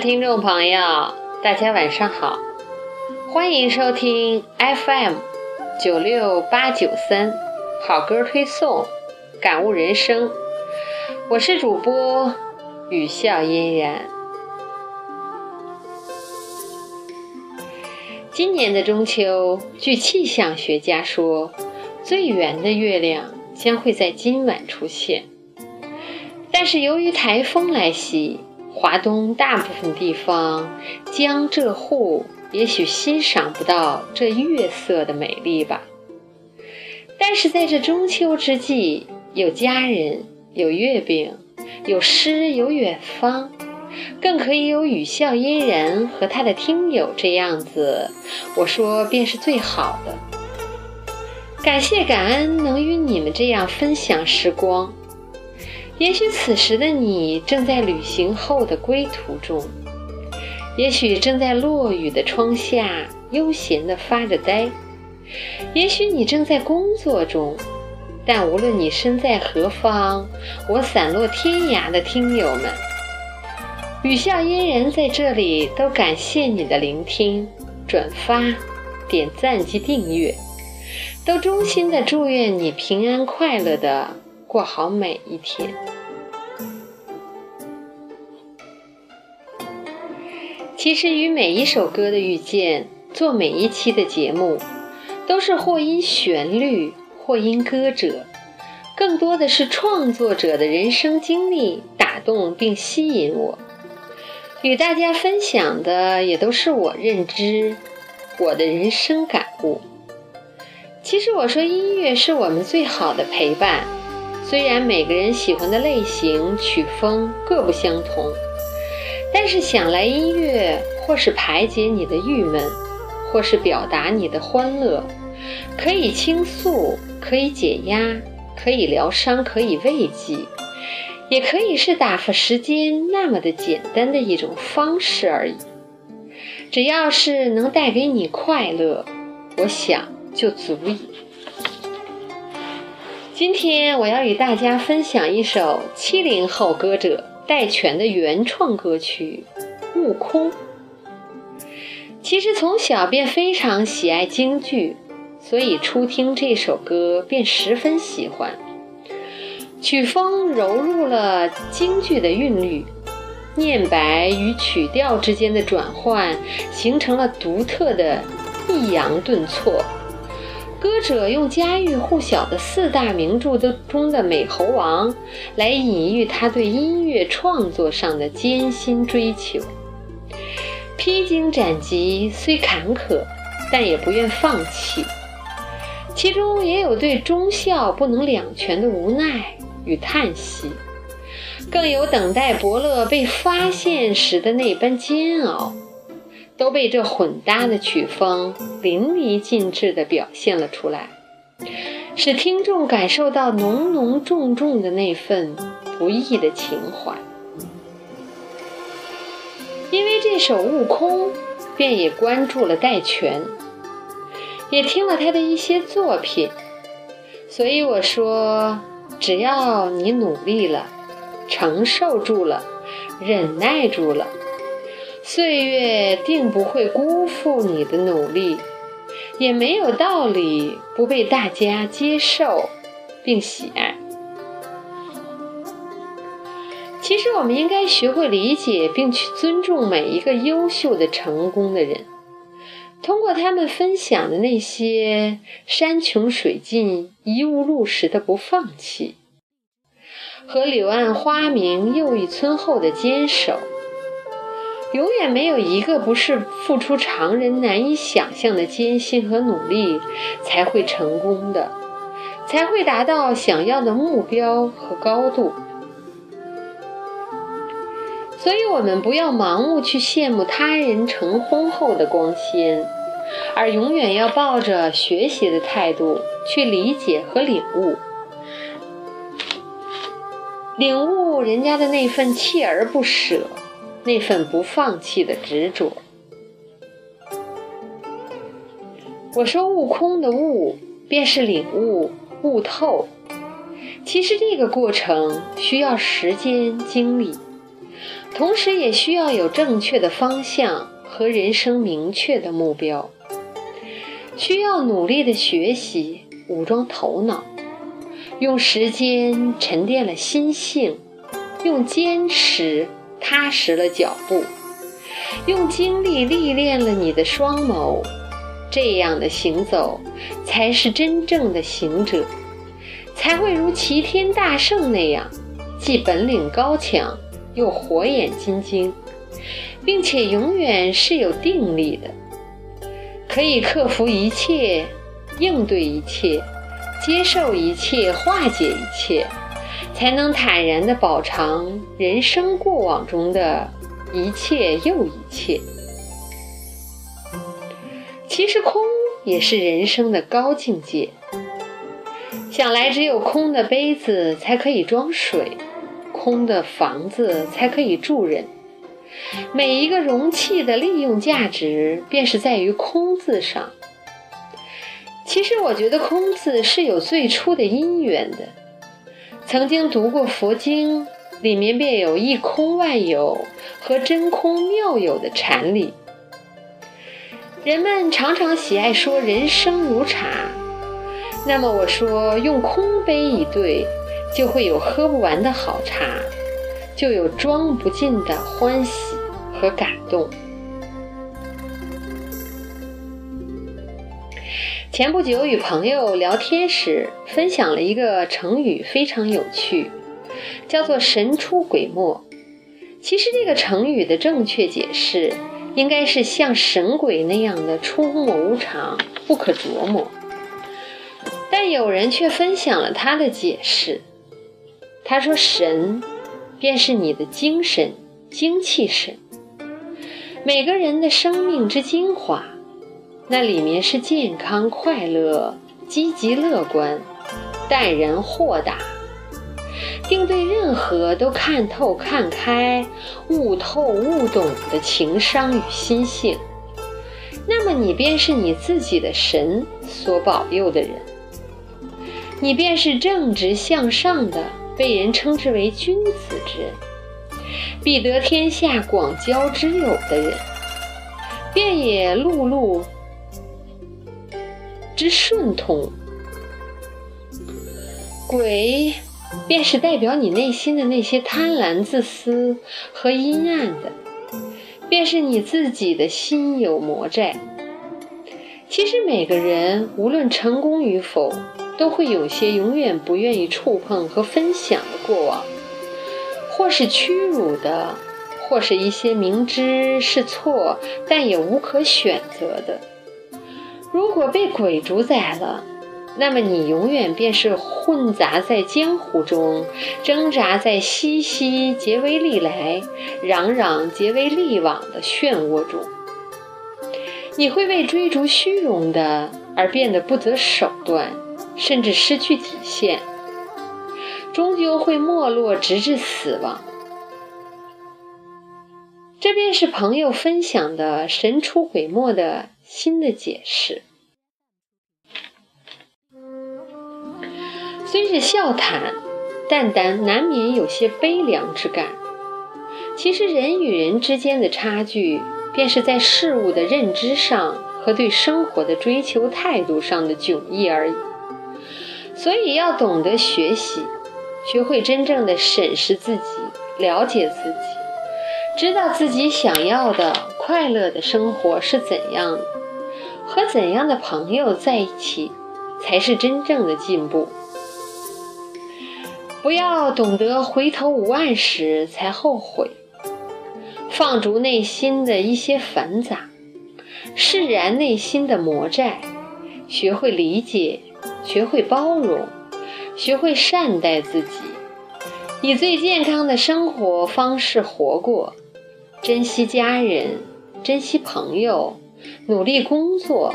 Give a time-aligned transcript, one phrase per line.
[0.00, 0.78] 听众朋友，
[1.42, 2.38] 大家晚上好，
[3.32, 5.14] 欢迎收听 FM
[5.82, 7.32] 九六八九三
[7.84, 8.86] 好歌推送，
[9.42, 10.30] 感悟人生。
[11.28, 12.32] 我是主播
[12.90, 14.08] 雨笑嫣然。
[18.30, 21.50] 今年的中秋，据气象学家说，
[22.04, 25.24] 最圆的月亮将会在今晚出现。
[26.52, 28.38] 但是由于台风来袭，
[28.80, 30.78] 华东大部分地方
[31.10, 35.82] 江浙沪也许欣赏不到这月色的美丽吧。
[37.18, 40.22] 但是在这中秋之际，有家人，
[40.54, 41.32] 有月饼，
[41.86, 43.50] 有诗，有远方，
[44.22, 48.12] 更可以有雨笑嫣然和他的听友这样子，
[48.56, 50.14] 我说便是最好的。
[51.64, 54.94] 感谢感恩能与你们这样分享时光。
[55.98, 59.62] 也许此时的你正在旅行后的归途中，
[60.76, 64.70] 也许正在落雨的窗下悠闲地发着呆，
[65.74, 67.56] 也许你正在工作中。
[68.24, 70.28] 但无论你身在何方，
[70.68, 72.70] 我散落天涯的听友们，
[74.04, 77.48] 雨笑嫣然在这里都感谢你的聆听、
[77.88, 78.44] 转发、
[79.08, 80.34] 点赞及订阅，
[81.24, 84.14] 都衷心的祝愿你平安快乐的。
[84.48, 85.74] 过好每一天。
[90.74, 94.56] 其实与每一首歌的遇见，做每一期的节目，
[95.26, 98.24] 都是或因旋律，或因歌者，
[98.96, 103.58] 更多的是创作者的人生经历打动并吸引我。
[104.62, 107.76] 与大家分享的也都是我认知、
[108.38, 109.82] 我的人生感悟。
[111.02, 113.97] 其实我说，音乐是我们最好的陪伴。
[114.48, 118.32] 虽然每个人喜欢的类型、曲风各不相同，
[119.30, 122.62] 但是想来音乐或是排解你的郁闷，
[123.30, 125.04] 或是表达你的欢乐，
[125.76, 128.00] 可以倾诉，可以解压，
[128.56, 130.38] 可以疗伤，可以慰藉，
[131.28, 135.56] 也可以是打发时间那么的简单的一种方式而已。
[136.70, 139.04] 只要是能带给你快乐，
[139.58, 140.96] 我想就足矣。
[143.38, 149.44] 今天我要与大家分享一首七零后歌者戴荃的原创歌曲
[150.00, 150.50] 《悟空》。
[152.20, 154.96] 其实从小便非常喜爱京剧，
[155.40, 158.58] 所以初听这首歌便十分喜欢。
[159.80, 162.84] 曲风融入了京剧的韵律，
[163.54, 166.36] 念白与曲调之间的转换
[166.72, 168.20] 形成了独特的
[168.68, 169.80] 抑扬顿挫。
[170.80, 175.10] 歌者用家喻户晓的四大名著的中的《美猴王》
[175.56, 179.58] 来隐喻他对音乐创作上的艰辛追求。
[180.96, 183.24] 披荆斩棘虽坎坷，
[183.72, 185.04] 但也不愿放弃。
[186.14, 190.70] 其中也有对忠孝不能两全的无奈与叹息，
[191.70, 195.72] 更有等待伯乐被发现时的那般煎熬。
[196.58, 198.52] 都被这混搭的曲风
[198.82, 201.08] 淋漓尽致地表现了出来，
[202.16, 205.54] 使听众感受到浓浓重重的那份
[205.98, 207.14] 不易的情怀。
[209.90, 211.28] 因为这首《悟空》，
[211.76, 213.42] 便也关注了戴荃，
[214.68, 216.50] 也听了他的一些作品，
[217.48, 218.80] 所以我说，
[219.20, 220.86] 只要你努力了，
[221.48, 222.64] 承受住了，
[223.20, 224.26] 忍耐住了。
[225.30, 228.56] 岁月定不会辜负你的努力，
[229.38, 232.70] 也没有道理不被大家接受
[233.22, 233.94] 并喜爱。
[237.02, 242.06] 其实，我们应该学会理解并去尊重每一个优秀的、成功的人，
[243.02, 249.16] 通过他们分享的那些山穷水尽疑无路时的不放弃，
[250.46, 253.58] 和柳暗花明又一村后的坚守。
[254.92, 260.00] 永远没有一个不是付出常人难以想象的艰辛和努力
[260.42, 261.70] 才会成功的，
[262.46, 265.52] 才会达到想要的目标和高度。
[268.38, 272.86] 所以，我们不要盲目去羡慕他人成婚后的光鲜，
[273.54, 277.96] 而永远要抱着学习的态度去理解和领悟，
[280.78, 283.42] 领悟人家的那份锲而不舍。
[284.08, 285.92] 那份不放弃的执着。
[289.36, 290.78] 我说悟空的悟，
[291.08, 292.10] 便是领悟、
[292.42, 293.06] 悟透。
[294.06, 297.32] 其实这个过程需要时间、精力，
[298.34, 303.10] 同时也需要有正确的方向和人生明确的目标，
[304.38, 307.44] 需要努力的学习，武装头脑，
[308.38, 310.96] 用时间沉淀了心性，
[311.62, 312.88] 用坚持
[313.20, 314.44] 踏实了脚步，
[315.46, 318.02] 用精力历练了你的双眸。
[318.70, 320.00] 这样的行走，
[320.44, 322.24] 才是真正的行者，
[323.14, 325.26] 才会如齐天大圣那样，
[325.80, 327.16] 既本领高强。
[327.54, 328.92] 又火眼金睛，
[329.84, 332.88] 并且永远是有定力的，
[333.26, 334.84] 可以克服一切，
[335.40, 336.40] 应对一切，
[337.04, 339.26] 接受一切，化解一切，
[339.98, 343.68] 才能坦然地饱尝人生过往中的
[344.12, 345.60] 一切又一切。
[348.28, 348.80] 其实空
[349.24, 351.10] 也是人生的高境界。
[352.52, 355.56] 想来，只有空的杯子才可以装水。
[356.12, 358.44] 空的房子才可以住人。
[359.52, 363.70] 每一个容器的利用价值，便是在于“空”字上。
[365.26, 368.38] 其实，我觉得“空”字是有最初的因缘的。
[369.50, 371.06] 曾经读过佛经，
[371.40, 373.46] 里面便有一空万有
[373.80, 375.94] 和真空妙有的禅理。
[377.64, 380.26] 人们常常喜爱说“人生如茶”，
[381.48, 383.86] 那么我说用空杯一对。
[384.36, 386.04] 就会有喝不完的好茶，
[386.94, 389.16] 就有装不尽的欢喜
[389.58, 390.28] 和感动。
[394.98, 399.92] 前不久与朋友聊天时，分享了一个成语，非常有趣，
[400.66, 402.24] 叫做“神出鬼没”。
[403.00, 405.32] 其实这个成语的正确解释，
[405.76, 408.98] 应该是像神鬼那样的出没无常、
[409.28, 410.10] 不可琢磨。
[411.48, 414.00] 但有人却分享了他的解释。
[415.04, 416.02] 他说：“神，
[416.58, 417.92] 便是你的精神、
[418.30, 419.16] 精气神。
[420.42, 422.44] 每个人的生命之精华，
[423.28, 426.98] 那里面是健康、快乐、积极、乐观、
[427.68, 428.78] 待人、豁达，
[430.08, 432.86] 并对任何都看透、看开、
[433.28, 436.38] 悟透、悟懂的情商与心性。
[437.46, 440.90] 那么，你便是你自己的神所保佑的人，
[442.40, 444.44] 你便是正直向上的。”
[444.78, 446.70] 被人称之为君子之人，
[447.82, 450.32] 必得天下广交之友的人，
[451.52, 452.84] 便也碌碌
[454.98, 455.92] 之顺通。
[458.26, 458.94] 鬼，
[459.46, 462.56] 便是代表你内心的那些贪婪、自私
[462.92, 463.92] 和阴暗的，
[464.88, 467.38] 便是你自己的心有魔债。
[468.68, 471.32] 其实每个人无论成功与否。
[471.78, 475.44] 都会有些永远不愿意触碰和分享的过往，
[476.50, 477.94] 或是屈辱的，
[478.48, 482.80] 或是一些明知是错但也无可选择的。
[483.92, 485.64] 如果被鬼主宰了，
[486.16, 489.64] 那么你永远便是混杂在江湖中，
[490.02, 492.82] 挣扎在熙熙皆为利来，
[493.22, 495.80] 攘攘皆为利往的漩涡中。
[497.36, 501.12] 你会为追逐虚荣的而变得不择手段。
[501.56, 503.00] 甚至失去底线，
[504.32, 506.60] 终究会没落，直至死亡。
[509.18, 513.82] 这便是朋友分享的“神出鬼没”的新的解释。
[517.90, 518.96] 虽是笑谈，
[519.48, 521.86] 但但难免有些悲凉之感。
[522.98, 525.22] 其实，人与人之间的差距，
[525.54, 530.94] 便是在事物的认知上和对生活的追求态度上的迥异而已。
[532.14, 533.80] 所以要懂得学习，
[534.52, 536.22] 学会真正的审视自己，
[536.76, 542.44] 了解自己，知道自己想要的快乐的生活是怎样的，
[543.26, 545.32] 和怎样的朋友在一起
[545.80, 547.28] 才是真正的进步。
[549.42, 552.70] 不要懂得回头无岸时才后悔，
[553.90, 556.28] 放逐内心的一些繁杂，
[557.14, 559.00] 释然内心的魔债，
[559.68, 560.80] 学会理解。
[561.24, 562.26] 学会包容，
[562.96, 564.28] 学会善待自己，
[565.42, 568.34] 以最健康的生活方式活过，
[569.02, 570.18] 珍惜家人，
[570.64, 571.76] 珍惜朋友，
[572.26, 573.34] 努力工作。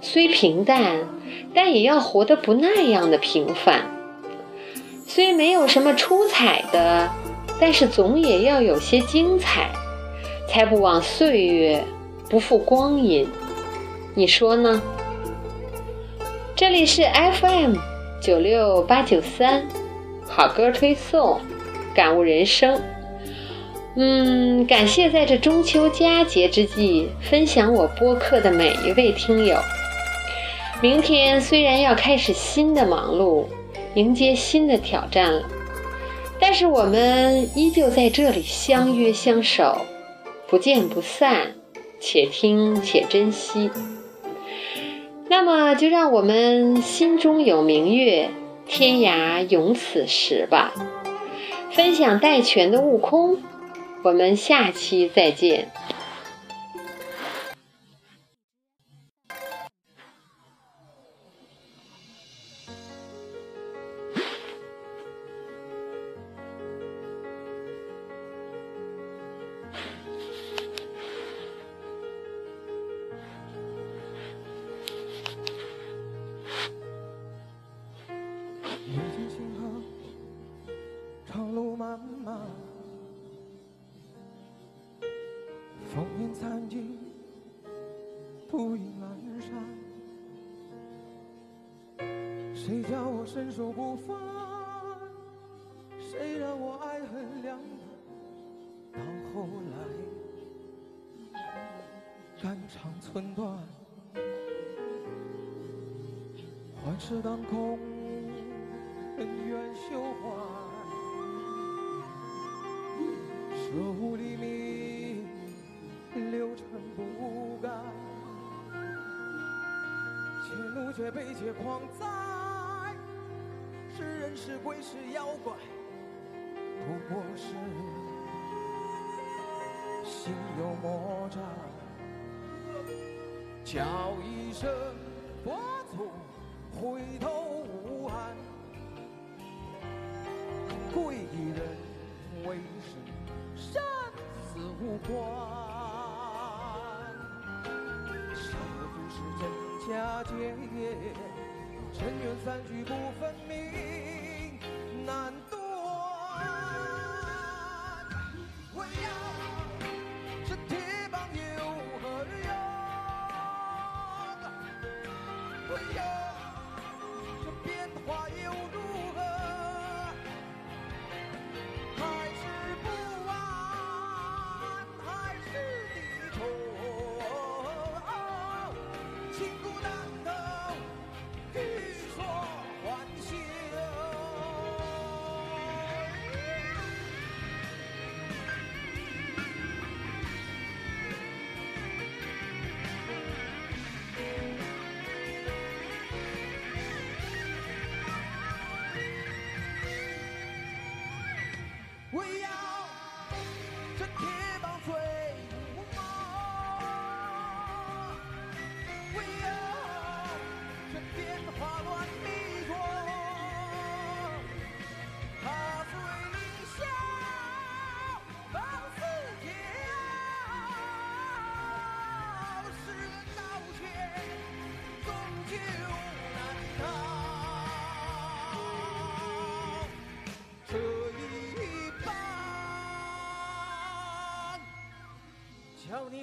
[0.00, 1.08] 虽平淡，
[1.54, 3.97] 但也要活得不那样的平凡。
[5.10, 7.08] 虽没有什么出彩的，
[7.58, 9.70] 但是总也要有些精彩，
[10.46, 11.82] 才不枉岁月，
[12.28, 13.26] 不负光阴。
[14.14, 14.82] 你说呢？
[16.54, 17.02] 这里是
[17.40, 17.76] FM
[18.20, 19.66] 九六八九三，
[20.28, 21.40] 好歌推送，
[21.94, 22.78] 感悟人生。
[23.96, 29.56] 嗯，感谢在这中秋佳节之际分享我播客的每一位听友。
[30.82, 33.46] 明天虽然要开始新的忙碌，
[33.94, 35.48] 迎接新的挑战了，
[36.38, 39.78] 但是我们依旧在这里相约相守，
[40.46, 41.54] 不见不散，
[42.00, 43.70] 且听且珍惜。
[45.28, 48.30] 那么，就让我们心中有明月，
[48.66, 50.72] 天涯永此时吧。
[51.70, 53.36] 分享戴荃的《悟空》，
[54.02, 55.70] 我们下期再见。
[93.28, 94.16] 身手不凡？
[96.00, 97.68] 谁让我爱恨两难？
[98.94, 99.00] 到
[99.34, 99.76] 后来，
[102.42, 103.58] 肝肠寸断，
[106.82, 107.78] 幻世当空，
[109.18, 110.30] 恩怨休怀，
[113.52, 115.28] 舍无黎明。
[116.32, 116.64] 流尘
[116.96, 117.68] 不改，
[120.42, 122.47] 且怒且悲且狂哉！
[124.38, 125.52] 是鬼是妖怪，
[126.86, 127.48] 不过是
[130.08, 131.42] 心有魔障。
[133.64, 133.82] 叫
[134.22, 134.70] 一声
[135.44, 135.58] 佛
[135.90, 136.08] 祖，
[136.80, 138.36] 回头无岸，
[140.94, 141.58] 贵人
[142.46, 142.94] 为师，
[143.56, 143.82] 生
[144.40, 145.12] 死无关。
[149.88, 150.30] 假借
[151.92, 153.56] 尘缘散聚不分明，
[155.08, 155.58] 难断。
[158.74, 159.17] 为呀，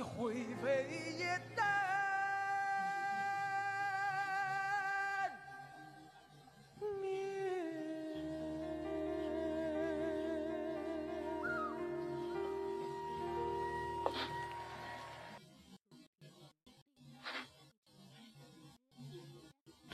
[0.05, 0.85] 灰飞
[1.17, 1.54] 烟灭。